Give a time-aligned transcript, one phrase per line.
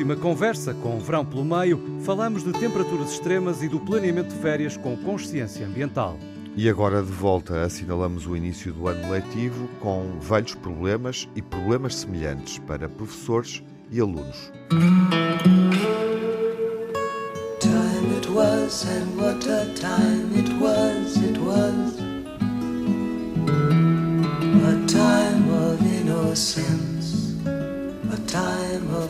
[0.00, 4.40] última conversa, com o verão pelo meio, falamos de temperaturas extremas e do planeamento de
[4.40, 6.16] férias com consciência ambiental.
[6.56, 11.96] E agora de volta assinalamos o início do ano letivo com velhos problemas e problemas
[11.96, 14.50] semelhantes para professores e alunos.
[17.60, 22.00] Time it was and what a time it was, it was
[24.64, 29.09] A time of innocence, a time of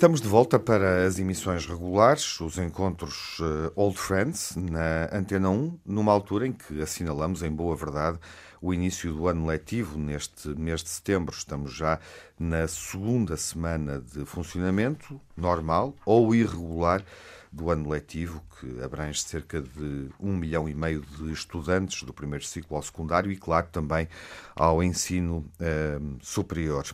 [0.00, 5.78] Estamos de volta para as emissões regulares, os encontros uh, Old Friends, na Antena 1,
[5.84, 8.18] numa altura em que assinalamos, em boa verdade,
[8.62, 11.36] o início do ano letivo, neste mês de setembro.
[11.36, 12.00] Estamos já
[12.38, 17.04] na segunda semana de funcionamento, normal ou irregular,
[17.52, 22.46] do ano letivo, que abrange cerca de um milhão e meio de estudantes do primeiro
[22.46, 24.08] ciclo ao secundário e, claro, também
[24.56, 26.86] ao ensino eh, superior.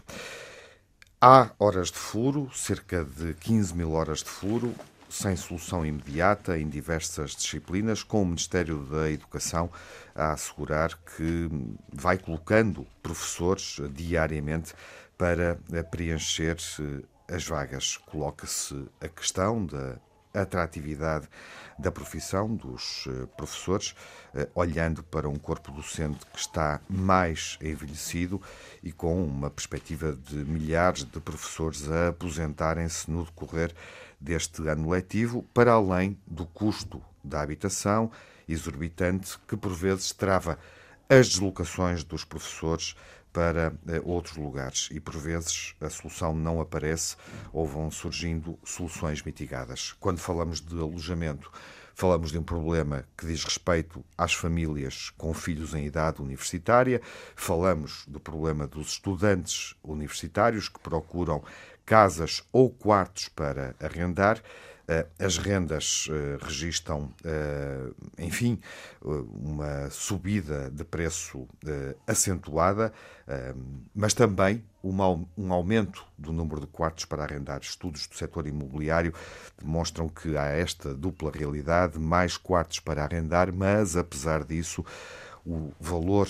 [1.19, 4.75] Há horas de furo, cerca de 15 mil horas de furo,
[5.09, 9.71] sem solução imediata em diversas disciplinas, com o Ministério da Educação
[10.15, 11.49] a assegurar que
[11.91, 14.75] vai colocando professores diariamente
[15.17, 15.59] para
[15.91, 17.97] preencher eh, as vagas.
[17.97, 19.97] Coloca-se a questão da
[20.35, 21.27] atratividade
[21.79, 23.95] da profissão dos eh, professores,
[24.35, 28.41] eh, olhando para um corpo docente que está mais envelhecido
[28.83, 33.75] e com uma perspectiva de milhares de professores a aposentarem-se no decorrer
[34.21, 38.11] deste ano letivo, para além do custo da habitação
[38.49, 40.59] exorbitante que por vezes trava
[41.09, 42.97] as deslocações dos professores
[43.37, 47.17] para eh, outros lugares e, por vezes, a solução não aparece
[47.53, 49.95] ou vão surgindo soluções mitigadas.
[50.01, 51.53] Quando falamos de alojamento,
[51.95, 57.03] falamos de um problema que diz respeito às famílias com filhos em idade universitária,
[57.35, 61.45] falamos do problema dos estudantes universitários que procuram
[61.85, 64.43] casas ou quartos para arrendar
[65.19, 68.61] as rendas eh, registram, eh, enfim,
[69.03, 71.47] uma subida de preço
[72.07, 72.93] acentuada,
[73.95, 77.61] mas também um aumento do número de quartos para arrendar.
[77.61, 79.13] Estudos do setor imobiliário
[79.61, 84.85] demonstram que há esta dupla realidade: mais quartos para arrendar, mas apesar disso,
[85.47, 86.29] o valor,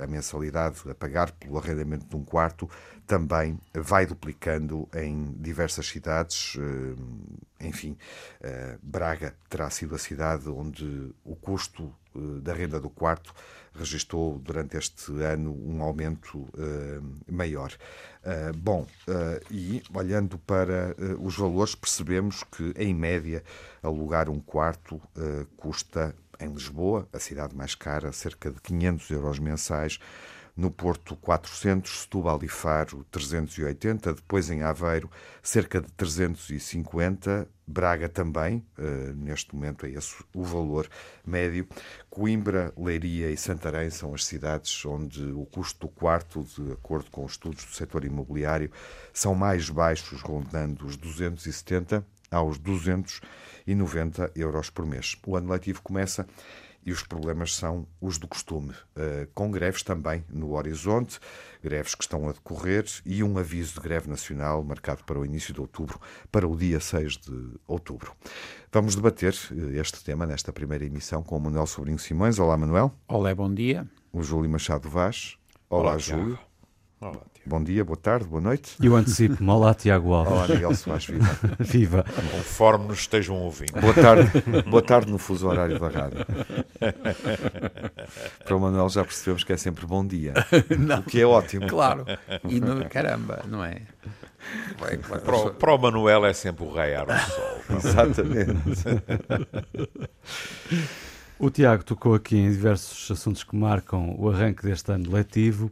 [0.00, 2.68] a mensalidade a pagar pelo arrendamento de um quarto
[3.06, 6.56] também vai duplicando em diversas cidades.
[6.58, 7.96] Eh, enfim,
[8.40, 13.34] eh, Braga terá sido a cidade onde o custo eh, da renda do quarto
[13.74, 16.46] registrou durante este ano um aumento
[17.28, 17.72] maior.
[18.56, 18.86] bom,
[19.50, 23.42] e olhando para os valores, percebemos que, em média,
[23.82, 25.02] alugar um quarto
[25.56, 29.98] custa em Lisboa, a cidade mais cara, cerca de 500 euros mensais
[30.56, 35.10] no Porto 400, Setúbal e Faro 380, depois em Aveiro
[35.42, 40.86] cerca de 350, Braga também, uh, neste momento é esse o valor
[41.26, 41.66] médio.
[42.10, 47.24] Coimbra, Leiria e Santarém são as cidades onde o custo do quarto, de acordo com
[47.24, 48.70] os estudos do setor imobiliário,
[49.14, 55.16] são mais baixos, rondando os 270 aos 290 euros por mês.
[55.26, 56.26] O ano letivo começa
[56.86, 61.18] e os problemas são os do costume, uh, com greves também no horizonte,
[61.62, 65.54] greves que estão a decorrer e um aviso de greve nacional marcado para o início
[65.54, 65.98] de outubro,
[66.30, 68.12] para o dia 6 de outubro.
[68.70, 72.38] Vamos debater uh, este tema nesta primeira emissão com o Manuel Sobrinho Simões.
[72.38, 72.92] Olá, Manuel.
[73.08, 73.88] Olá, bom dia.
[74.12, 75.38] O Júlio Machado Vaz.
[75.70, 76.38] Olá, Olá Júlio.
[77.04, 78.76] Olá, Bom dia, boa tarde, boa noite.
[78.80, 79.44] E o antecipo-me.
[79.52, 80.32] Olá, Tiago Alves.
[80.32, 81.38] Olá, Miguel Soares, viva.
[81.60, 82.04] viva.
[82.32, 83.78] Conforme nos estejam ouvindo.
[83.78, 84.30] Boa tarde,
[84.70, 86.24] boa tarde no fuso horário da rádio.
[88.42, 90.32] Para o Manuel já percebemos que é sempre bom dia.
[90.78, 91.00] Não.
[91.00, 91.66] O que é ótimo.
[91.66, 92.06] Claro.
[92.48, 93.82] E no, caramba, não é?
[94.80, 95.22] Bem, claro.
[95.22, 97.76] para, o, para o Manuel é sempre o raiar o sol.
[97.76, 98.54] Exatamente.
[101.38, 105.70] O Tiago tocou aqui em diversos assuntos que marcam o arranque deste ano letivo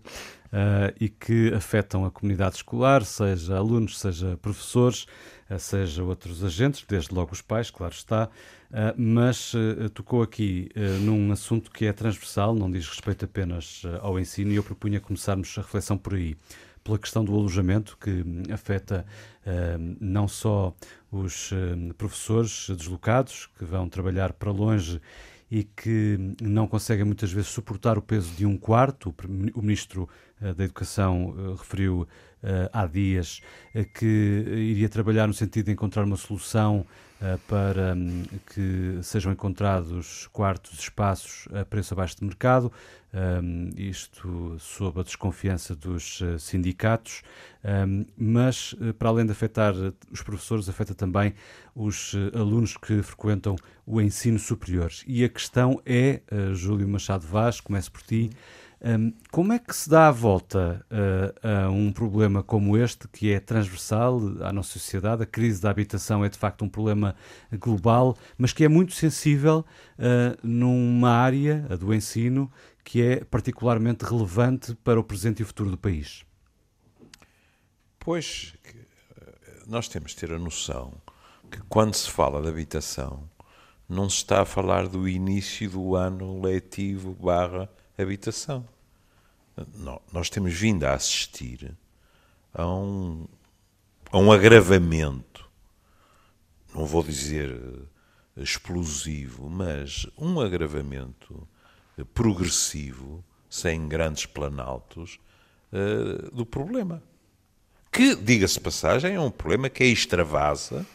[0.52, 5.06] uh, e que afetam a comunidade escolar, seja alunos, seja professores,
[5.50, 8.28] uh, seja outros agentes, desde logo os pais, claro está,
[8.70, 9.52] uh, mas
[9.94, 10.68] tocou aqui
[11.00, 15.56] num assunto que é transversal, não diz respeito apenas ao ensino, e eu propunha começarmos
[15.58, 16.36] a reflexão por aí
[16.82, 19.04] pela questão do alojamento, que afeta
[19.46, 20.74] uh, não só
[21.10, 25.00] os uh, professores deslocados, que vão trabalhar para longe
[25.50, 29.14] e que não conseguem muitas vezes suportar o peso de um quarto.
[29.54, 30.08] O ministro
[30.56, 32.06] da Educação referiu
[32.72, 33.40] há dias
[33.94, 36.84] que iria trabalhar no sentido de encontrar uma solução
[37.46, 42.72] para hum, que sejam encontrados quartos, espaços a preço abaixo de mercado,
[43.14, 47.22] um, isto sob a desconfiança dos sindicatos,
[47.64, 49.74] um, mas para além de afetar
[50.10, 51.34] os professores, afeta também
[51.74, 53.54] os alunos que frequentam
[53.86, 54.90] o ensino superior.
[55.06, 56.22] E a questão é,
[56.54, 58.30] Júlio Machado Vaz, começo por ti.
[58.84, 63.32] Um, como é que se dá a volta uh, a um problema como este, que
[63.32, 65.22] é transversal à nossa sociedade?
[65.22, 67.14] A crise da habitação é de facto um problema
[67.52, 69.64] global, mas que é muito sensível
[69.98, 72.50] uh, numa área, a do ensino,
[72.82, 76.24] que é particularmente relevante para o presente e o futuro do país?
[78.00, 78.54] Pois,
[79.64, 80.92] nós temos de ter a noção
[81.48, 83.30] que quando se fala de habitação,
[83.88, 88.71] não se está a falar do início do ano letivo barra habitação.
[90.12, 91.76] Nós temos vindo a assistir
[92.54, 93.26] a um,
[94.10, 95.48] a um agravamento,
[96.74, 97.54] não vou dizer
[98.36, 101.46] explosivo, mas um agravamento
[102.14, 105.18] progressivo, sem grandes planaltos,
[105.72, 107.02] uh, do problema.
[107.90, 110.86] Que, diga-se passagem, é um problema que extravasa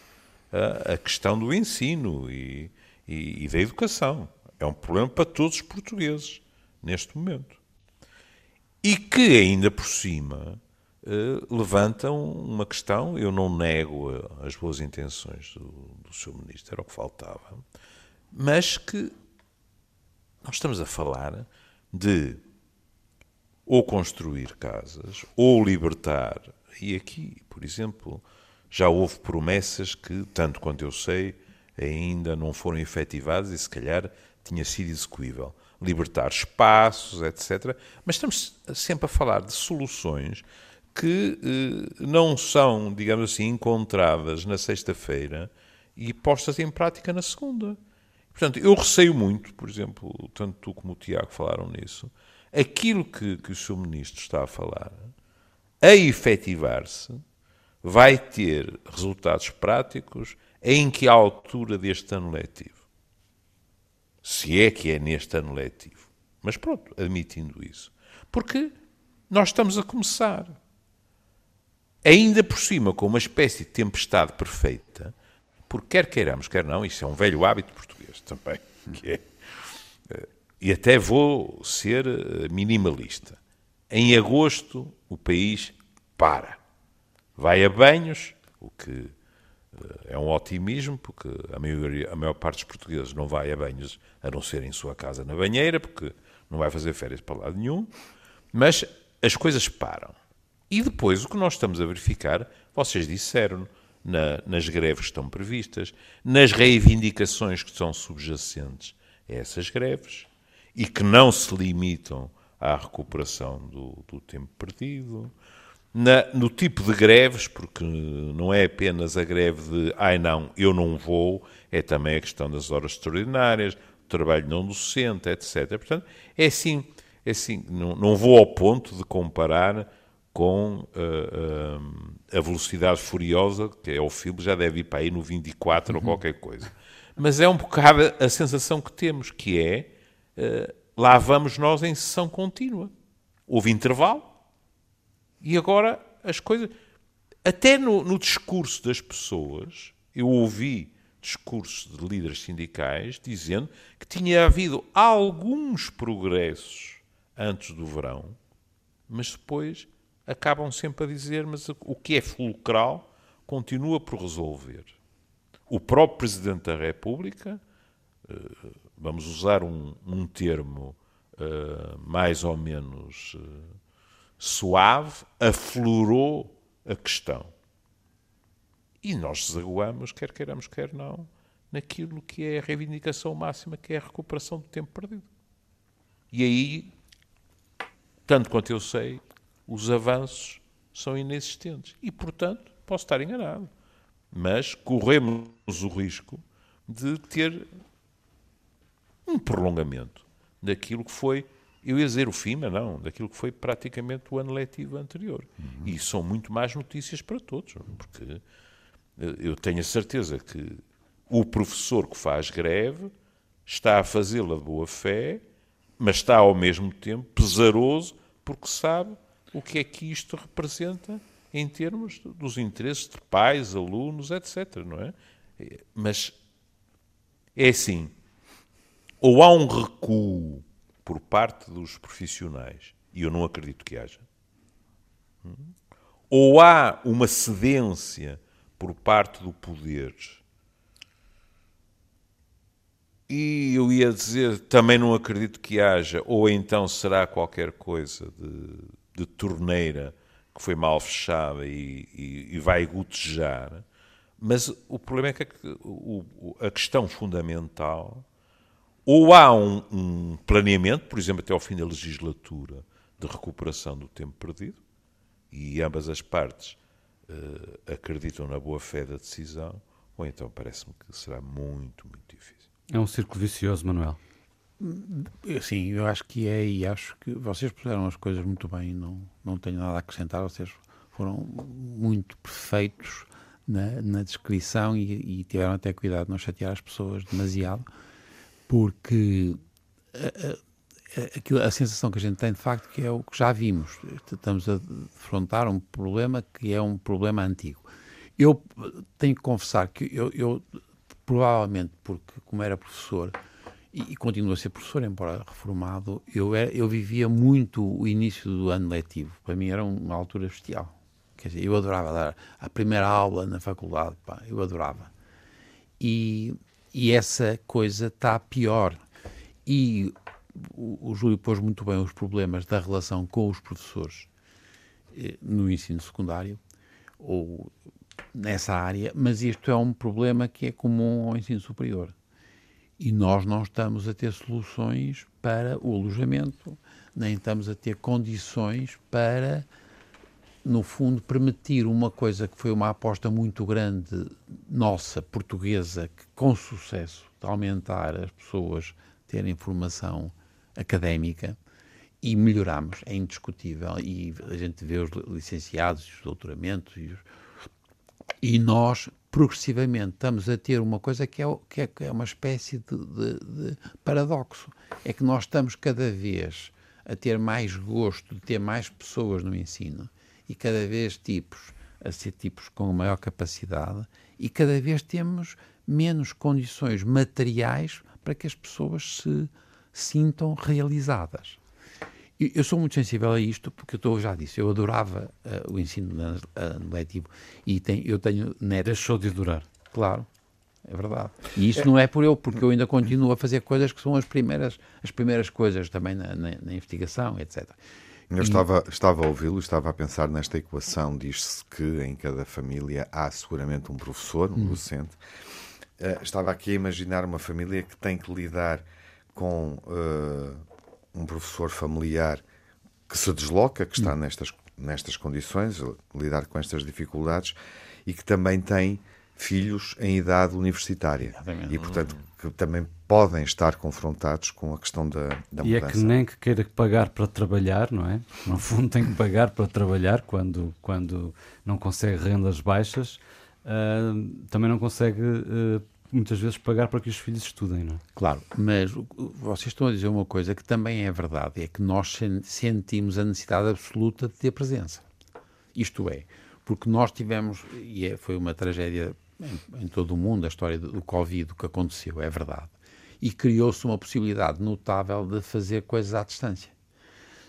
[0.86, 2.72] a questão do ensino e,
[3.08, 4.28] e, e da educação.
[4.60, 6.42] É um problema para todos os portugueses,
[6.82, 7.57] neste momento.
[8.88, 10.58] E que, ainda por cima,
[11.04, 15.66] uh, levantam uma questão, eu não nego as boas intenções do,
[16.08, 17.58] do seu ministro, era o que faltava,
[18.32, 19.12] mas que
[20.42, 21.46] nós estamos a falar
[21.92, 22.38] de
[23.66, 26.42] ou construir casas, ou libertar.
[26.80, 28.24] E aqui, por exemplo,
[28.70, 31.36] já houve promessas que, tanto quanto eu sei,
[31.78, 34.10] ainda não foram efetivadas e se calhar
[34.46, 35.54] tinha sido execuível.
[35.82, 37.78] Libertar espaços, etc.
[38.06, 40.44] Mas estamos sempre a falar de soluções
[40.94, 45.52] que eh, não são, digamos assim, encontradas na sexta-feira
[45.96, 47.78] e postas em prática na segunda.
[48.32, 52.10] Portanto, eu receio muito, por exemplo, tanto tu como o Tiago falaram nisso,
[52.52, 54.92] aquilo que, que o seu ministro está a falar,
[55.82, 57.20] a efetivar-se,
[57.82, 62.77] vai ter resultados práticos em que altura deste ano letivo?
[64.28, 66.06] Se é que é neste ano letivo.
[66.42, 67.94] Mas pronto, admitindo isso.
[68.30, 68.74] Porque
[69.30, 70.46] nós estamos a começar.
[72.04, 75.16] Ainda por cima, com uma espécie de tempestade perfeita,
[75.70, 78.60] porque quer queiramos, quer não, isso é um velho hábito português também,
[79.06, 79.22] é,
[80.10, 80.28] eh,
[80.60, 83.38] e até vou ser eh, minimalista.
[83.90, 85.74] Em agosto o país
[86.18, 86.60] para,
[87.34, 89.10] vai a banhos, o que
[90.06, 94.00] é um otimismo, porque a, maioria, a maior parte dos portugueses não vai a banhos
[94.22, 96.14] a não ser em sua casa na banheira, porque
[96.50, 97.88] não vai fazer férias para lado nenhum,
[98.52, 98.86] mas
[99.22, 100.14] as coisas param.
[100.70, 103.68] E depois o que nós estamos a verificar, vocês disseram,
[104.08, 105.94] na, nas greves que estão previstas,
[106.24, 108.96] nas reivindicações que são subjacentes
[109.30, 110.26] a essas greves
[110.74, 115.32] e que não se limitam à recuperação do, do tempo perdido,
[115.98, 120.72] na, no tipo de greves, porque não é apenas a greve de ai não, eu
[120.72, 123.76] não vou, é também a questão das horas extraordinárias,
[124.08, 125.70] trabalho não docente, etc.
[125.70, 126.06] Portanto,
[126.38, 126.86] é assim,
[127.26, 129.92] é assim não, não vou ao ponto de comparar
[130.32, 135.10] com uh, uh, a velocidade furiosa, que é o filme, já deve ir para aí
[135.10, 136.00] no 24 uhum.
[136.00, 136.72] ou qualquer coisa.
[137.16, 139.90] Mas é um bocado a sensação que temos, que é
[140.38, 142.88] uh, lá vamos nós em sessão contínua.
[143.48, 144.27] Houve intervalo
[145.48, 146.70] e agora as coisas.
[147.42, 154.46] Até no, no discurso das pessoas, eu ouvi discursos de líderes sindicais dizendo que tinha
[154.46, 156.98] havido alguns progressos
[157.38, 158.36] antes do verão,
[159.08, 159.88] mas depois
[160.26, 164.84] acabam sempre a dizer, mas o que é fulcral continua por resolver.
[165.70, 167.62] O próprio Presidente da República,
[168.28, 168.36] eh,
[168.98, 170.94] vamos usar um, um termo
[171.34, 173.78] uh, mais ou menos uh,
[174.38, 177.46] suave, aflorou a questão.
[179.04, 181.28] E nós desaguamos, quer queiramos, quer não,
[181.72, 185.24] naquilo que é a reivindicação máxima, que é a recuperação do tempo perdido.
[186.32, 186.92] E aí,
[188.26, 189.22] tanto quanto eu sei,
[189.68, 190.62] os avanços
[190.94, 191.96] são inexistentes.
[192.02, 193.70] E, portanto, posso estar enganado.
[194.32, 195.50] Mas corremos
[195.84, 196.40] o risco
[196.88, 197.68] de ter
[199.28, 200.26] um prolongamento
[200.62, 201.46] daquilo que foi,
[201.88, 205.42] eu ia dizer o fim, mas não, daquilo que foi praticamente o ano letivo anterior.
[205.58, 205.88] Uhum.
[205.88, 208.42] E são muito mais notícias para todos, porque
[209.18, 210.78] eh, eu tenho a certeza que
[211.30, 213.10] o professor que faz greve
[213.66, 215.40] está a fazê-la de boa fé,
[215.98, 219.16] mas está ao mesmo tempo pesaroso porque sabe
[219.54, 221.22] o que é que isto representa
[221.54, 224.76] em termos dos interesses de pais, alunos, etc.
[224.86, 225.14] Não é?
[225.96, 226.34] Mas
[227.56, 228.10] é assim:
[229.22, 230.62] ou há um recuo
[231.08, 234.20] por parte dos profissionais, e eu não acredito que haja,
[235.46, 235.56] hum,
[236.30, 238.38] ou há uma cedência
[238.78, 240.14] por parte do poder.
[243.30, 248.78] E eu ia dizer, também não acredito que haja, ou então será qualquer coisa de,
[249.16, 250.14] de torneira
[250.54, 253.82] que foi mal fechada e, e, e vai gotejar.
[254.38, 258.26] Mas o problema é que o, a questão fundamental,
[259.10, 262.84] ou há um, um planeamento, por exemplo, até ao fim da legislatura,
[263.18, 264.76] de recuperação do tempo perdido,
[265.50, 266.78] e ambas as partes
[267.30, 269.82] uh, acreditam na boa-fé da decisão,
[270.18, 272.70] ou então parece-me que será muito, muito difícil.
[272.92, 274.20] É um círculo vicioso, Manuel.
[275.62, 279.22] Sim, eu acho que é e acho que vocês puseram as coisas muito bem, não,
[279.44, 280.70] não tenho nada a acrescentar, vocês
[281.12, 283.26] foram muito perfeitos
[283.66, 287.86] na, na descrição e, e, tiveram até cuidado de não chatear as pessoas demasiado,
[288.68, 289.56] porque
[290.14, 293.52] a, a, a, sensação que a gente tem de facto que é o que já
[293.52, 293.98] vimos,
[294.32, 297.82] estamos a defrontar um problema que é um problema antigo.
[298.38, 298.62] Eu
[299.18, 300.62] tenho que confessar que eu, eu
[301.26, 303.32] provavelmente porque como era professor
[303.94, 308.50] e, e continuo a ser professor, embora reformado, eu, era, eu vivia muito o início
[308.50, 309.32] do ano letivo.
[309.44, 310.94] Para mim era uma altura bestial.
[311.36, 315.12] Quer dizer, eu adorava dar a primeira aula na faculdade, pá, eu adorava.
[316.00, 316.54] E,
[316.94, 318.98] e essa coisa está pior.
[319.66, 320.14] E
[320.76, 324.28] o, Júlio pôs muito bem os problemas da relação com os professores
[325.16, 326.60] eh, no ensino secundário,
[327.20, 327.72] ou
[328.34, 332.14] nessa área, mas isto é um problema que é comum ao ensino superior
[333.00, 336.78] e nós não estamos a ter soluções para o alojamento,
[337.16, 339.66] nem estamos a ter condições para,
[340.68, 344.28] no fundo, permitir uma coisa que foi uma aposta muito grande
[344.70, 348.94] nossa, portuguesa, que, com sucesso, de aumentar as pessoas
[349.28, 350.30] terem formação
[350.76, 351.58] académica
[352.22, 353.98] e melhoramos, é indiscutível.
[353.98, 357.20] E a gente vê os licenciados, os doutoramentos, e, os...
[358.42, 362.26] e nós progressivamente estamos a ter uma coisa que é, que é, que é uma
[362.26, 364.70] espécie de, de, de, paradoxo.
[365.06, 366.74] É que nós estamos cada vez
[367.06, 370.10] a ter mais gosto de ter mais pessoas no ensino
[370.48, 371.74] e cada vez tipos
[372.04, 374.08] a ser tipos com maior capacidade
[374.40, 375.56] e cada vez temos
[375.88, 379.50] menos condições materiais para que as pessoas se
[379.92, 381.58] sintam realizadas.
[382.40, 385.80] Eu sou muito sensível a isto porque eu estou, já disse, eu adorava uh, o
[385.80, 386.14] ensino
[386.92, 387.28] letivo
[387.66, 388.86] e tem, eu tenho netos.
[388.86, 389.64] Deixou de adorar.
[389.92, 390.24] Claro,
[390.88, 391.32] é verdade.
[391.56, 391.86] E isso é.
[391.86, 394.78] não é por eu, porque eu ainda continuo a fazer coisas que são as primeiras,
[395.02, 397.68] as primeiras coisas também na, na, na investigação, etc.
[398.30, 401.18] Eu estava, estava a ouvi-lo, estava a pensar nesta equação.
[401.18, 404.68] Diz-se que em cada família há seguramente um professor, um hum.
[404.68, 405.16] docente.
[406.00, 408.84] Uh, estava aqui a imaginar uma família que tem que lidar
[409.34, 409.78] com
[411.14, 412.44] um professor familiar
[413.08, 414.18] que se desloca, que está hum.
[414.18, 415.82] nestas, nestas condições,
[416.14, 417.56] lidar com estas dificuldades
[418.06, 419.00] e que também tem
[419.36, 421.36] filhos em idade universitária
[421.70, 425.68] e, portanto, que também podem estar confrontados com a questão da, da e mudança.
[425.68, 428.20] E é que nem que queira pagar para trabalhar, não é?
[428.46, 431.34] No fundo tem que pagar para trabalhar quando, quando
[431.66, 433.20] não consegue rendas baixas,
[433.66, 438.00] uh, também não consegue uh, muitas vezes pagar para que os filhos estudem, não é?
[438.14, 442.18] Claro, mas vocês estão a dizer uma coisa que também é verdade, é que nós
[442.44, 445.02] sentimos a necessidade absoluta de ter presença.
[445.76, 446.24] Isto é,
[446.66, 450.78] porque nós tivemos, e é, foi uma tragédia em, em, todo o mundo, a história
[450.78, 452.70] do, do Covid, o que aconteceu, é verdade.
[453.22, 456.72] E criou-se uma possibilidade notável de fazer coisas à distância.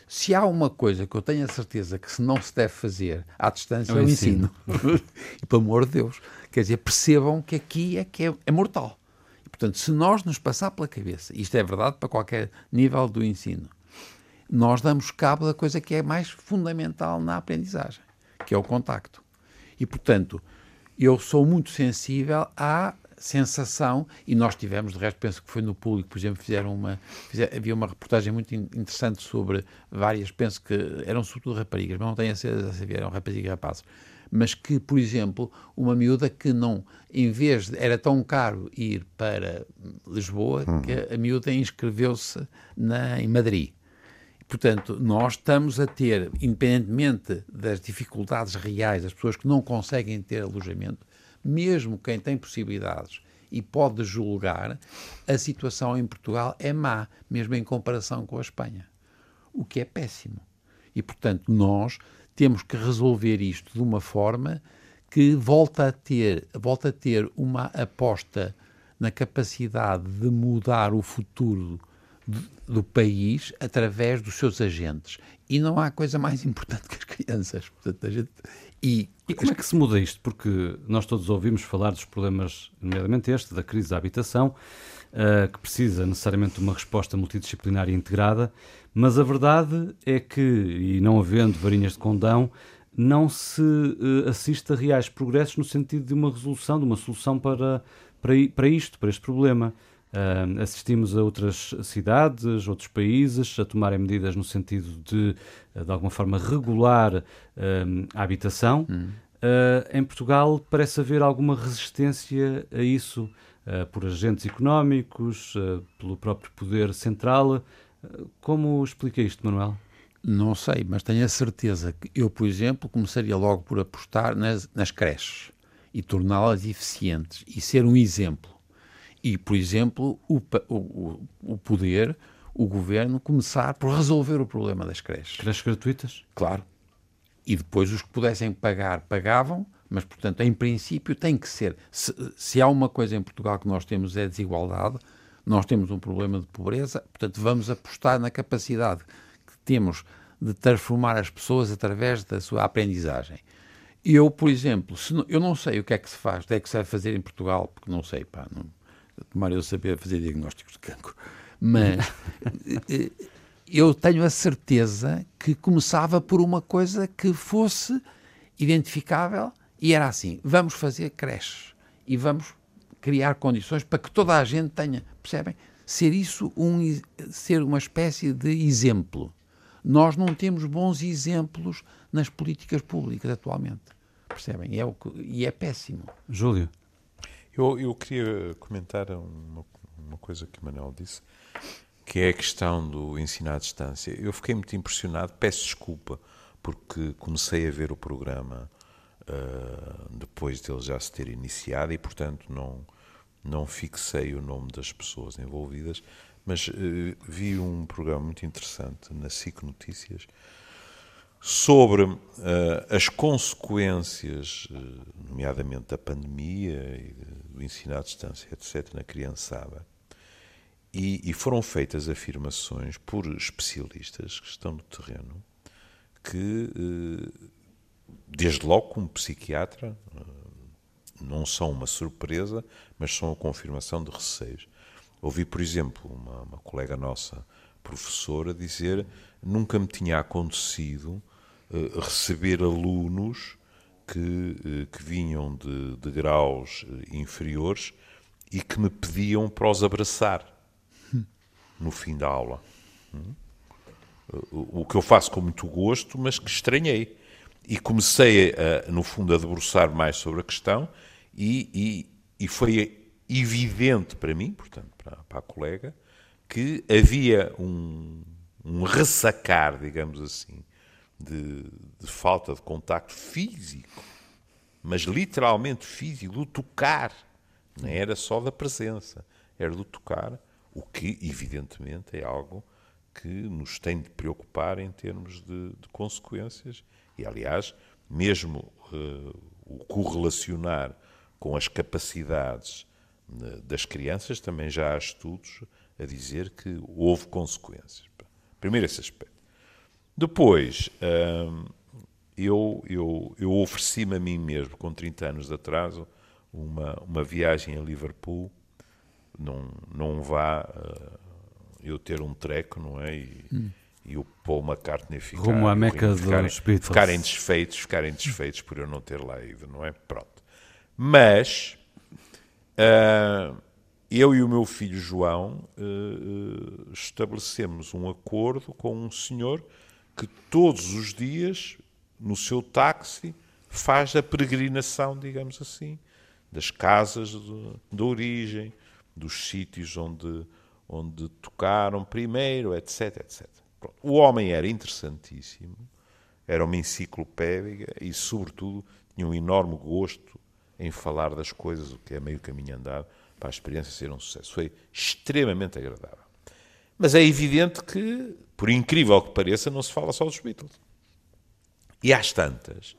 [0.09, 3.27] Se há uma coisa que eu tenho a certeza que se não se deve fazer
[3.39, 4.51] à distância, é o ensino.
[4.67, 5.01] ensino.
[5.43, 6.21] e pelo amor de Deus,
[6.51, 8.99] quer dizer, percebam que aqui é que é, é mortal.
[9.45, 13.23] E, portanto, se nós nos passar pela cabeça, isto é verdade para qualquer nível do
[13.23, 13.69] ensino,
[14.51, 18.01] nós damos cabo da coisa que é mais fundamental na aprendizagem,
[18.47, 19.23] que é o contacto.
[19.79, 20.41] E, portanto,
[20.99, 25.75] eu sou muito sensível à sensação, e nós tivemos, de resto, penso que foi no
[25.75, 26.99] público, por exemplo, fizeram uma.
[27.29, 30.75] Fizeram, havia uma reportagem muito interessante sobre várias, penso que
[31.07, 33.85] eram sobretudo raparigas, mas não tenho a certeza se eram rapazes e rapazes.
[34.31, 39.07] Mas que, por exemplo, uma miúda que não, em vez de, era tão caro ir
[39.17, 39.67] para
[40.07, 40.83] Lisboa, uhum.
[40.83, 42.47] que a, a miúda inscreveu-se
[43.19, 43.73] em Madrid.
[44.47, 50.43] Portanto, nós estamos a ter, independentemente das dificuldades reais das pessoas que não conseguem ter
[50.43, 51.07] alojamento,
[51.45, 54.79] mesmo quem tem possibilidades e pode julgar,
[55.27, 58.87] a situação em Portugal é má, mesmo em comparação com a Espanha.
[59.53, 60.41] O que é péssimo.
[60.95, 61.99] E, portanto, nós
[62.37, 64.63] temos que resolver isto de uma forma
[65.11, 68.55] que volta a ter, volta a ter uma aposta
[69.01, 71.81] na capacidade de mudar o futuro
[72.67, 75.19] do país através dos seus agentes.
[75.49, 77.69] E não há coisa mais importante que as crianças.
[77.69, 78.31] Portanto, gente...
[78.83, 80.21] e, e, como é que se muda isto?
[80.21, 84.55] Porque nós todos ouvimos falar dos problemas, nomeadamente este, da crise da habitação,
[85.13, 88.53] uh, que precisa necessariamente de uma resposta multidisciplinar e integrada,
[88.93, 92.51] mas a verdade é que, e não havendo varinhas de condão,
[92.97, 97.39] não se uh, assiste a reais progressos no sentido de uma resolução, de uma solução
[97.39, 97.83] para,
[98.21, 99.73] para, para isto, para este problema.
[100.11, 105.35] Uh, assistimos a outras cidades, outros países a tomarem medidas no sentido de,
[105.75, 107.23] de alguma forma, regular uh,
[108.15, 108.87] a habitação.
[108.89, 109.11] Hum.
[109.37, 113.31] Uh, em Portugal parece haver alguma resistência a isso
[113.93, 115.53] por agentes económicos,
[115.99, 117.63] pelo próprio poder central.
[118.41, 119.77] como explica isto, Manuel?
[120.25, 124.71] Não sei, mas tenho a certeza que eu, por exemplo, começaria logo por apostar nas,
[124.75, 125.53] nas creches
[125.93, 128.58] e torná-las eficientes e ser um exemplo
[129.23, 132.17] e, por exemplo, o, o, o poder,
[132.55, 135.37] o governo, começar por resolver o problema das creches.
[135.37, 136.25] Creches gratuitas?
[136.35, 136.65] Claro.
[137.47, 141.77] E depois os que pudessem pagar, pagavam, mas, portanto, em princípio tem que ser.
[141.91, 144.99] Se, se há uma coisa em Portugal que nós temos é desigualdade,
[145.47, 149.03] nós temos um problema de pobreza, portanto, vamos apostar na capacidade
[149.47, 150.05] que temos
[150.41, 153.39] de transformar as pessoas através da sua aprendizagem.
[154.05, 156.55] Eu, por exemplo, não, eu não sei o que é que se faz, o que
[156.55, 158.65] é que se vai fazer em Portugal, porque não sei, pá, não,
[159.31, 161.15] tomara eu saber fazer diagnósticos de cancro.
[161.61, 162.13] Mas
[162.89, 163.11] eh,
[163.67, 168.01] eu tenho a certeza que começava por uma coisa que fosse
[168.59, 171.75] identificável e era assim: vamos fazer creches
[172.07, 172.55] e vamos
[173.01, 175.57] criar condições para que toda a gente tenha, percebem?
[175.87, 176.79] Ser isso um,
[177.31, 179.33] ser uma espécie de exemplo.
[179.83, 183.81] Nós não temos bons exemplos nas políticas públicas atualmente,
[184.29, 184.75] percebem?
[184.75, 186.03] E é, o que, e é péssimo.
[186.29, 186.69] Júlio.
[187.59, 189.67] Eu, eu queria comentar uma,
[189.99, 191.21] uma coisa que o Manuel disse,
[192.07, 194.13] que é a questão do ensino à distância.
[194.13, 196.21] Eu fiquei muito impressionado, peço desculpa,
[196.63, 198.71] porque comecei a ver o programa
[199.23, 202.87] uh, depois dele já se ter iniciado e, portanto, não,
[203.43, 206.01] não fixei o nome das pessoas envolvidas,
[206.47, 206.73] mas uh,
[207.27, 210.29] vi um programa muito interessante na SIC Notícias
[211.41, 212.19] sobre uh,
[212.91, 217.15] as consequências, uh, nomeadamente da pandemia e
[217.49, 219.87] do ensino à distância, etc., na criançada.
[220.93, 225.45] E, e, foram feitas afirmações por especialistas que estão no terreno
[226.25, 227.51] que, uh,
[228.27, 229.97] desde logo, como psiquiatra,
[231.21, 232.65] não são uma surpresa,
[232.99, 234.69] mas são a confirmação de receios.
[235.21, 237.45] Ouvi, por exemplo, uma, uma colega nossa,
[237.83, 239.07] professora, dizer
[239.43, 241.23] nunca me tinha acontecido
[242.01, 243.59] receber alunos
[244.07, 247.93] que, uh, que vinham de, de, graus eh, inferiores
[248.51, 250.47] e que me pediam para os abraçar
[251.79, 252.63] no fim da aula.
[253.15, 253.35] Hum?
[254.51, 257.17] O que eu faço com muito gosto, mas que estranhei.
[257.67, 260.89] E comecei, a, no fundo, a debruçar mais sobre a questão
[261.35, 261.71] e,
[262.39, 265.95] e, e foi evidente para mim, portanto, para, para a colega,
[266.49, 268.23] que havia um,
[268.65, 270.63] um ressacar, digamos assim,
[271.19, 271.65] de,
[271.99, 274.03] de falta de contacto físico,
[274.83, 277.13] mas literalmente físico, do tocar.
[277.81, 279.25] Não era só da presença,
[279.59, 280.39] era do tocar,
[280.73, 282.63] o que, evidentemente, é algo
[283.15, 286.85] que nos tem de preocupar em termos de, de consequências.
[287.17, 287.75] E, aliás,
[288.09, 290.97] mesmo uh, o correlacionar
[291.39, 292.87] com as capacidades
[293.29, 295.65] uh, das crianças, também já há estudos
[295.99, 298.09] a dizer que houve consequências.
[298.61, 299.38] Primeiro, esse aspecto.
[300.19, 301.65] Depois, hum,
[302.37, 306.09] eu, eu, eu ofereci-me a mim mesmo, com 30 anos de atraso,
[306.53, 308.51] uma, uma viagem a Liverpool.
[309.39, 311.19] Não, não vá uh,
[311.81, 313.15] eu ter um treco, não é?
[313.15, 313.71] E, hum.
[314.05, 318.89] e o Paul McCartney ficar, Rumo à Meca ficarem, ficarem desfeitos, ficarem desfeitos por eu
[318.89, 319.93] não ter lá ido, não é?
[319.93, 320.43] Pronto.
[320.97, 321.79] Mas
[322.73, 323.57] uh,
[324.11, 329.63] eu e o meu filho João uh, estabelecemos um acordo com um senhor
[330.19, 331.79] que todos os dias,
[332.19, 333.33] no seu táxi,
[333.69, 335.99] faz a peregrinação, digamos assim,
[336.51, 337.31] das casas
[337.93, 338.73] de origem,
[339.15, 340.45] dos sítios onde,
[340.89, 343.47] onde tocaram primeiro, etc, etc.
[343.79, 343.95] Pronto.
[344.03, 345.77] O homem era interessantíssimo,
[346.47, 350.41] era uma enciclopédia e, sobretudo, tinha um enorme gosto
[350.79, 353.07] em falar das coisas, o que é meio caminho andado
[353.39, 354.53] para a experiência ser um sucesso.
[354.53, 356.28] Foi extremamente agradável.
[356.99, 360.73] Mas é evidente que, por incrível que pareça, não se fala só dos Beatles.
[362.03, 362.97] E às tantas,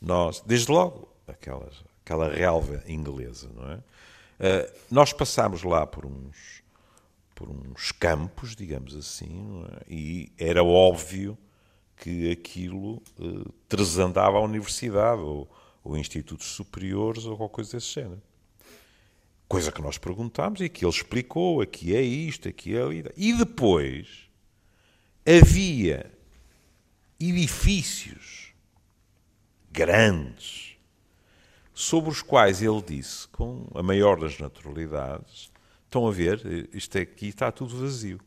[0.00, 3.76] nós, desde logo, aquelas, aquela relva inglesa, não é?
[3.76, 6.62] Uh, nós passámos lá por uns,
[7.34, 9.84] por uns campos, digamos assim, é?
[9.92, 11.36] e era óbvio
[11.96, 13.52] que aquilo uh,
[14.14, 15.50] a universidade ou,
[15.82, 18.22] ou institutos superiores ou qualquer coisa desse género.
[19.48, 23.04] Coisa que nós perguntámos e que ele explicou, aqui é isto, aqui é ali.
[23.16, 24.28] E depois
[25.26, 26.12] havia
[27.18, 28.52] edifícios
[29.72, 30.76] grandes
[31.72, 35.50] sobre os quais ele disse, com a maior das naturalidades,
[35.84, 38.20] estão a ver, isto aqui está tudo vazio.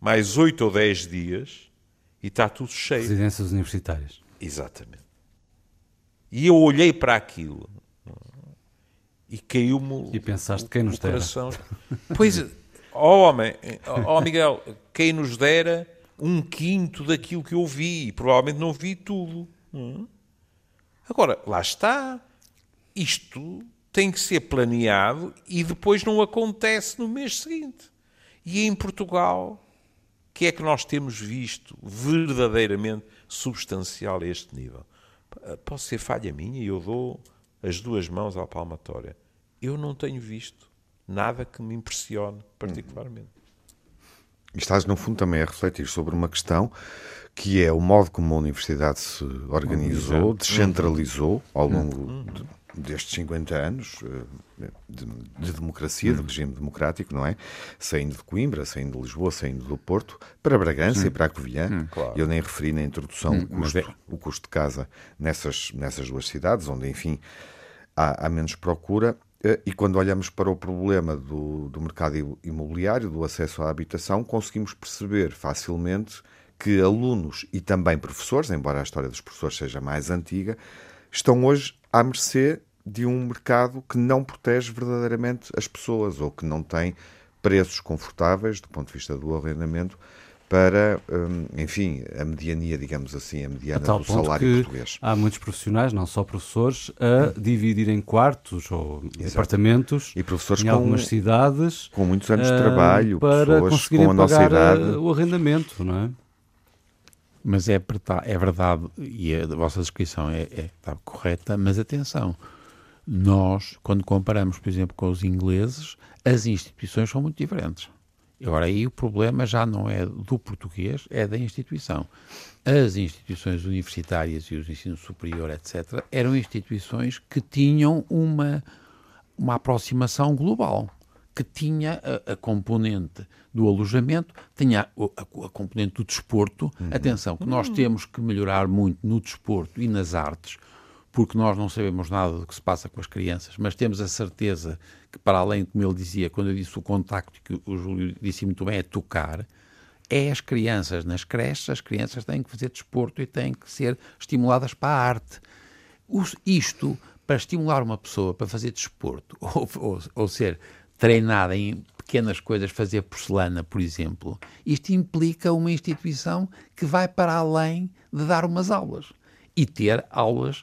[0.00, 1.70] Mais oito ou dez dias
[2.22, 3.02] e está tudo cheio.
[3.02, 4.20] Residências universitárias.
[4.40, 5.04] Exatamente.
[6.32, 7.70] E eu olhei para aquilo
[9.30, 10.10] e caiu-me.
[10.12, 11.14] E pensaste quem nos dera.
[11.14, 11.50] Coração.
[12.16, 12.44] Pois,
[12.92, 13.54] ó homem,
[13.86, 14.62] ó Miguel,
[14.92, 15.86] quem nos dera
[16.18, 18.08] um quinto daquilo que eu vi.
[18.08, 19.48] E provavelmente não vi tudo.
[19.72, 20.06] Hum?
[21.08, 22.20] Agora, lá está.
[22.94, 27.90] Isto tem que ser planeado e depois não acontece no mês seguinte.
[28.44, 29.64] E em Portugal,
[30.40, 34.86] que é que nós temos visto verdadeiramente substancial a este nível?
[35.66, 37.20] Pode ser falha minha e eu dou
[37.62, 39.16] as duas mãos à palmatória.
[39.60, 40.70] Eu não tenho visto
[41.06, 43.28] nada que me impressione particularmente.
[44.54, 46.70] E estás, no fundo, também a refletir sobre uma questão
[47.34, 52.44] que é o modo como a universidade se organizou, descentralizou ao longo de,
[52.74, 55.06] destes 50 anos eh, de,
[55.38, 57.36] de democracia, de regime democrático, não é?
[57.78, 61.86] Saindo de Coimbra, saindo de Lisboa, saindo do Porto, para Bragança e para a Covilhã.
[61.90, 62.12] Claro.
[62.16, 66.68] Eu nem referi na introdução o, custo, o custo de casa nessas, nessas duas cidades,
[66.68, 67.18] onde, enfim,
[67.96, 69.16] há, há menos procura.
[69.42, 74.22] Eh, e quando olhamos para o problema do, do mercado imobiliário, do acesso à habitação,
[74.22, 76.22] conseguimos perceber facilmente
[76.58, 80.58] que alunos e também professores, embora a história dos professores seja mais antiga,
[81.10, 86.44] estão hoje à mercê de um mercado que não protege verdadeiramente as pessoas ou que
[86.44, 86.94] não tem
[87.42, 89.98] preços confortáveis do ponto de vista do arrendamento
[90.50, 94.98] para, hum, enfim, a mediania, digamos assim, a mediana a do salário português.
[95.00, 99.34] Há muitos profissionais, não só professores, a dividirem quartos ou Exato.
[99.34, 104.10] apartamentos e professores em com, algumas cidades com muitos anos de trabalho, para conseguirem com
[104.10, 104.82] a nossa idade.
[104.82, 106.10] o arrendamento, não é?
[107.42, 107.80] Mas é,
[108.24, 112.36] é verdade, e a vossa descrição é, é está correta, mas atenção,
[113.06, 117.88] nós, quando comparamos, por exemplo, com os ingleses, as instituições são muito diferentes.
[118.42, 122.06] Agora, aí o problema já não é do português, é da instituição.
[122.64, 128.62] As instituições universitárias e os ensino superior, etc., eram instituições que tinham uma,
[129.36, 130.88] uma aproximação global
[131.34, 136.70] que tinha a, a, componente do alojamento, tinha a, a, a componente do desporto.
[136.80, 136.90] Uhum.
[136.92, 140.58] Atenção, que nós temos que melhorar muito no desporto e nas artes,
[141.12, 144.08] porque nós não sabemos nada do que se passa com as crianças, mas temos a
[144.08, 144.78] certeza
[145.10, 148.44] que, para além, como ele dizia, quando eu disse o contacto, que o Júlio disse
[148.44, 149.46] muito bem, é tocar,
[150.08, 153.96] é as crianças nas creches, as crianças têm que fazer desporto e têm que ser
[154.18, 155.40] estimuladas para a arte.
[156.44, 160.58] isto, para estimular uma pessoa para fazer desporto ou, ou, ou ser
[161.00, 167.32] treinada em pequenas coisas, fazer porcelana, por exemplo, isto implica uma instituição que vai para
[167.32, 169.06] além de dar umas aulas.
[169.56, 170.62] E ter aulas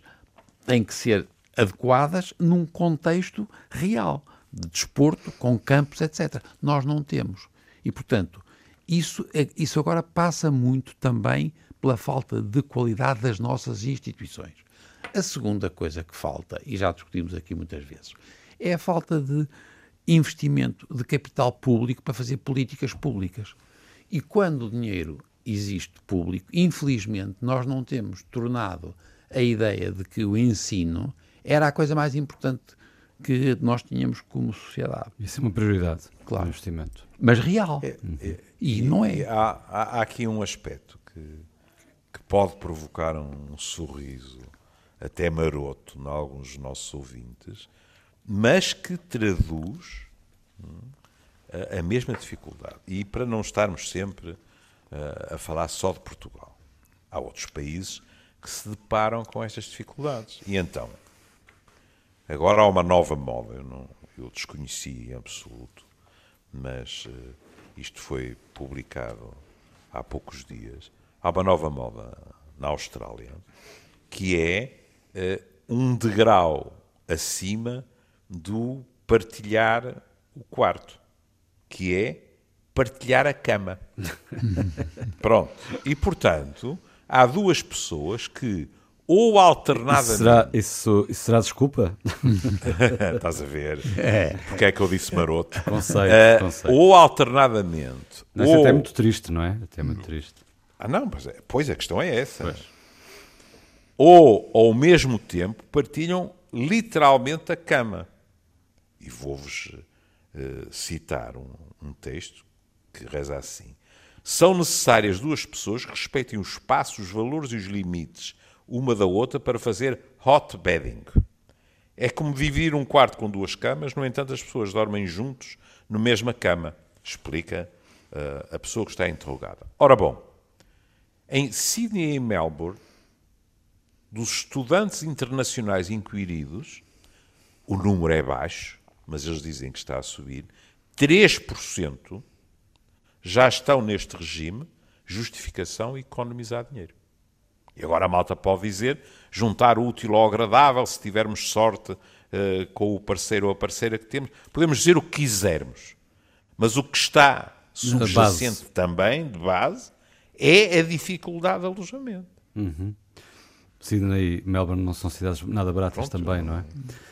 [0.65, 4.23] têm que ser adequadas num contexto real,
[4.53, 6.41] de desporto, com campos, etc.
[6.61, 7.47] Nós não temos.
[7.83, 8.39] E, portanto,
[8.87, 14.53] isso, é, isso agora passa muito também pela falta de qualidade das nossas instituições.
[15.15, 18.13] A segunda coisa que falta, e já discutimos aqui muitas vezes,
[18.59, 19.47] é a falta de
[20.07, 23.55] investimento de capital público para fazer políticas públicas.
[24.09, 28.95] E quando o dinheiro existe público, infelizmente nós não temos tornado
[29.29, 32.77] a ideia de que o ensino era a coisa mais importante
[33.23, 35.11] que nós tínhamos como sociedade.
[35.19, 36.45] Isso é uma prioridade, claro.
[36.45, 37.07] o investimento.
[37.19, 37.81] Mas real.
[37.83, 39.25] É, é, e, e, não é.
[39.25, 41.19] Há, há, há, aqui um aspecto que,
[42.13, 44.39] que pode provocar um sorriso
[44.99, 47.69] até maroto em alguns dos nossos ouvintes,
[48.27, 50.01] mas que traduz
[50.61, 50.81] hum,
[51.79, 52.75] a, mesma dificuldade.
[52.85, 56.57] E para não estarmos sempre uh, a falar só de Portugal,
[57.09, 58.01] há outros países
[58.41, 60.41] que se deparam com estas dificuldades.
[60.45, 60.89] E então,
[62.27, 65.85] agora há uma nova moda, eu, não, eu desconheci em absoluto,
[66.51, 67.33] mas uh,
[67.77, 69.33] isto foi publicado
[69.93, 70.91] há poucos dias.
[71.21, 72.17] Há uma nova moda
[72.59, 73.31] na Austrália
[74.09, 74.79] que é
[75.15, 76.73] uh, um degrau
[77.07, 77.85] acima
[78.29, 80.01] do partilhar
[80.35, 80.99] o quarto,
[81.69, 82.23] que é
[82.73, 83.79] partilhar a cama.
[85.21, 85.51] Pronto.
[85.85, 88.69] E, portanto, há duas pessoas que,
[89.07, 90.11] ou alternadamente.
[90.11, 91.97] Isso será, isso, isso será desculpa?
[93.15, 93.79] Estás a ver?
[93.97, 94.35] É.
[94.49, 95.63] Porque é que eu disse maroto?
[95.65, 96.75] Conceito, uh, conceito.
[96.75, 98.25] Ou alternadamente.
[98.35, 98.59] Mas ou...
[98.59, 99.57] até é muito triste, não é?
[99.63, 100.45] Até é muito triste.
[100.77, 102.43] Ah, não, mas é, pois a questão é essa.
[102.43, 102.65] Pois.
[103.97, 108.07] Ou ao mesmo tempo partilham literalmente a cama.
[109.07, 109.67] E vou-vos
[110.35, 111.49] uh, citar um,
[111.81, 112.45] um texto
[112.93, 113.75] que reza assim:
[114.23, 118.35] São necessárias duas pessoas que respeitem o espaço, os valores e os limites
[118.67, 121.03] uma da outra para fazer hot bedding.
[121.95, 125.57] É como dividir um quarto com duas camas, no entanto, as pessoas dormem juntos
[125.89, 127.69] na mesma cama, explica
[128.11, 129.65] uh, a pessoa que está interrogada.
[129.79, 130.21] Ora bom,
[131.29, 132.77] em Sydney e Melbourne,
[134.11, 136.83] dos estudantes internacionais inquiridos,
[137.65, 138.76] o número é baixo,
[139.07, 140.45] mas eles dizem que está a subir,
[140.97, 142.21] 3%
[143.21, 144.67] já estão neste regime,
[145.05, 146.93] justificação e economizar dinheiro.
[147.75, 148.99] E agora a malta pode dizer,
[149.31, 151.97] juntar o útil ao agradável, se tivermos sorte uh,
[152.73, 155.95] com o parceiro ou a parceira que temos, podemos dizer o que quisermos.
[156.57, 159.91] Mas o que está subjacente também, de base,
[160.37, 162.27] é a dificuldade de alojamento.
[162.55, 162.95] Uhum.
[163.79, 166.63] Sydney e Melbourne não são cidades nada baratas Pronto, também, não é?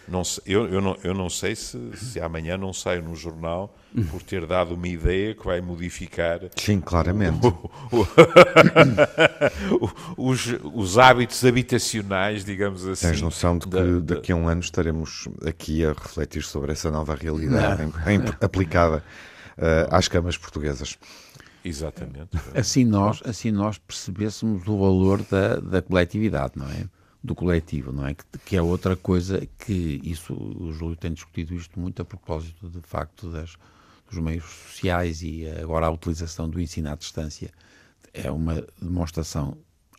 [0.07, 3.75] Não, eu, eu, não, eu não sei se, se amanhã não saio no jornal
[4.11, 6.41] por ter dado uma ideia que vai modificar.
[6.55, 7.47] Sim, claramente.
[7.47, 7.69] O,
[10.17, 13.07] o, os, os hábitos habitacionais, digamos assim.
[13.07, 16.91] Tens noção de que da, daqui a um ano estaremos aqui a refletir sobre essa
[16.91, 19.03] nova realidade em, em, aplicada
[19.57, 20.97] uh, às camas portuguesas.
[21.65, 22.29] Exatamente.
[22.53, 26.87] Assim nós, assim nós percebêssemos o valor da, da coletividade, não é?
[27.23, 28.13] Do coletivo, não é?
[28.13, 32.69] Que, que, é outra coisa que isso, o Júlio tem discutido isto muito a propósito
[32.69, 33.57] de facto das,
[34.07, 37.51] dos meios sociais e agora a utilização do ensino à distância
[38.13, 39.57] é uma demonstração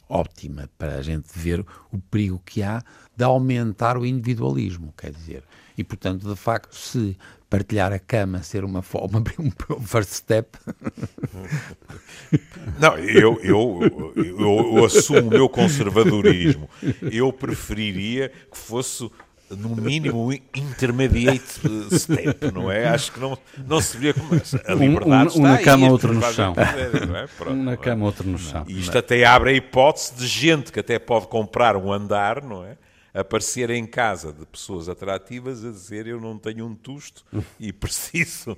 [0.09, 2.81] ótima para a gente ver o perigo que há
[3.17, 5.43] de aumentar o individualismo, quer dizer.
[5.77, 7.19] E, portanto, de facto, se
[7.57, 10.59] partilhar a cama ser uma forma, um first step.
[12.79, 16.69] Não, eu, eu, eu, eu, assumo o meu conservadorismo.
[17.11, 19.11] Eu preferiria que fosse
[19.49, 21.61] no mínimo intermediate
[21.93, 22.89] step, não é?
[22.89, 25.93] Acho que não, não se vê como a liberdade um, um, um na cama, aí,
[25.93, 26.55] outro no chão.
[26.59, 27.27] é?
[27.39, 28.65] Pronto, um na cama, outro no chão.
[28.69, 32.67] E isto até abre a hipótese de gente que até pode comprar um andar, não
[32.67, 32.77] é?
[33.21, 37.25] Aparecer em casa de pessoas atrativas a dizer eu não tenho um tusto
[37.59, 38.57] e preciso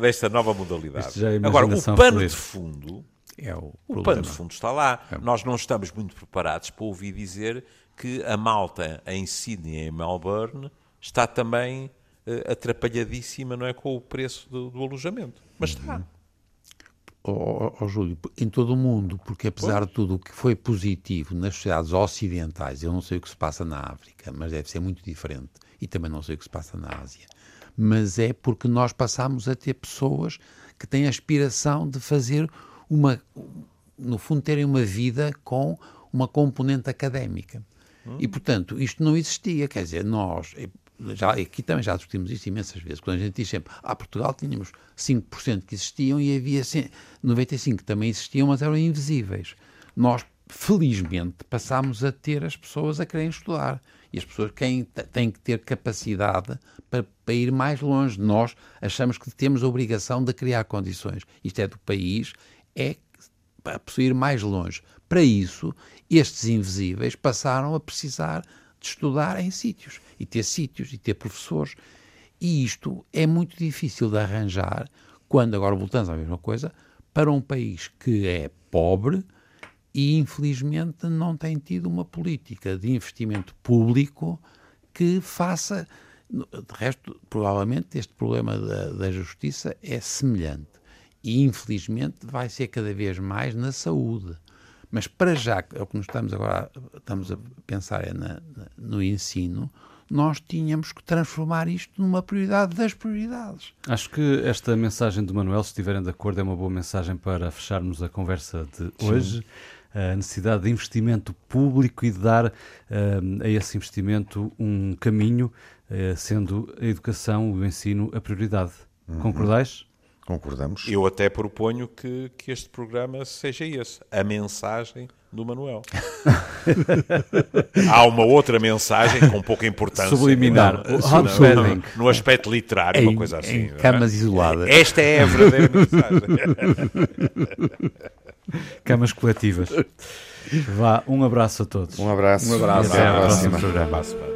[0.00, 1.24] desta nova modalidade.
[1.24, 2.32] É Agora, o pano feliz.
[2.32, 3.04] de fundo
[3.38, 5.04] é o, o pano de fundo está lá.
[5.10, 5.18] É.
[5.18, 7.64] Nós não estamos muito preparados para ouvir dizer
[7.96, 11.90] que a malta em Sydney e em Melbourne está também
[12.26, 15.42] uh, atrapalhadíssima não é, com o preço do, do alojamento.
[15.58, 16.02] Mas está.
[17.24, 19.86] Oh, Júlio, em todo o mundo, porque apesar pois.
[19.86, 23.36] de tudo o que foi positivo nas sociedades ocidentais, eu não sei o que se
[23.36, 26.50] passa na África, mas deve ser muito diferente, e também não sei o que se
[26.50, 27.28] passa na Ásia,
[27.76, 30.38] mas é porque nós passamos a ter pessoas
[30.76, 32.50] que têm a aspiração de fazer
[32.90, 33.22] uma,
[33.96, 35.78] no fundo, terem uma vida com
[36.12, 37.64] uma componente académica.
[38.04, 38.16] Hum.
[38.18, 39.68] E, portanto, isto não existia.
[39.68, 40.54] Quer dizer, nós,
[41.14, 44.34] já, aqui também já discutimos isto imensas vezes, quando a gente diz sempre, ah, Portugal
[44.34, 49.54] tínhamos 5% que existiam e havia 95% que também existiam, mas eram invisíveis.
[49.96, 53.82] Nós, felizmente, passámos a ter as pessoas a querem estudar.
[54.12, 56.58] E as pessoas quem têm que ter capacidade
[56.90, 58.20] para, para, ir mais longe.
[58.20, 61.22] Nós achamos que temos a obrigação de criar condições.
[61.42, 62.34] Isto é do país,
[62.76, 62.96] é
[63.62, 64.82] para ir mais longe.
[65.08, 65.74] Para isso,
[66.10, 68.42] estes invisíveis passaram a precisar
[68.80, 71.74] de estudar em sítios e ter sítios e ter professores.
[72.40, 74.88] E isto é muito difícil de arranjar
[75.28, 76.72] quando, agora voltamos à mesma coisa,
[77.12, 79.24] para um país que é pobre
[79.92, 84.40] e infelizmente não tem tido uma política de investimento público
[84.94, 85.88] que faça.
[86.30, 90.70] De resto, provavelmente este problema da, da justiça é semelhante
[91.22, 94.36] e infelizmente vai ser cada vez mais na saúde.
[94.90, 98.40] Mas para já, é o que nós estamos agora estamos a pensar é na,
[98.76, 99.70] no ensino,
[100.12, 103.72] nós tínhamos que transformar isto numa prioridade das prioridades.
[103.88, 107.50] Acho que esta mensagem do Manuel, se estiverem de acordo, é uma boa mensagem para
[107.50, 109.10] fecharmos a conversa de Sim.
[109.10, 109.46] hoje.
[109.94, 112.52] A necessidade de investimento público e de dar uh,
[113.42, 115.52] a esse investimento um caminho,
[115.90, 118.72] uh, sendo a educação, o ensino, a prioridade.
[119.08, 119.18] Uhum.
[119.18, 119.86] Concordais?
[120.26, 120.86] Concordamos.
[120.88, 125.82] Eu até proponho que, que este programa seja esse, a mensagem do Manuel.
[127.90, 130.16] Há uma outra mensagem com pouca importância.
[130.16, 130.84] Subliminar.
[130.86, 133.64] No, no, no, no aspecto literário, em, uma coisa assim.
[133.64, 134.16] Em camas é?
[134.16, 134.68] isoladas.
[134.68, 136.20] Esta é a verdadeira mensagem.
[138.84, 139.70] Camas coletivas.
[140.76, 141.98] Vá, um abraço a todos.
[141.98, 142.52] Um abraço.
[142.52, 142.92] Um abraço.
[142.92, 143.50] Até à Até à próxima.
[143.50, 143.86] próxima programa.
[143.86, 144.31] Abraço.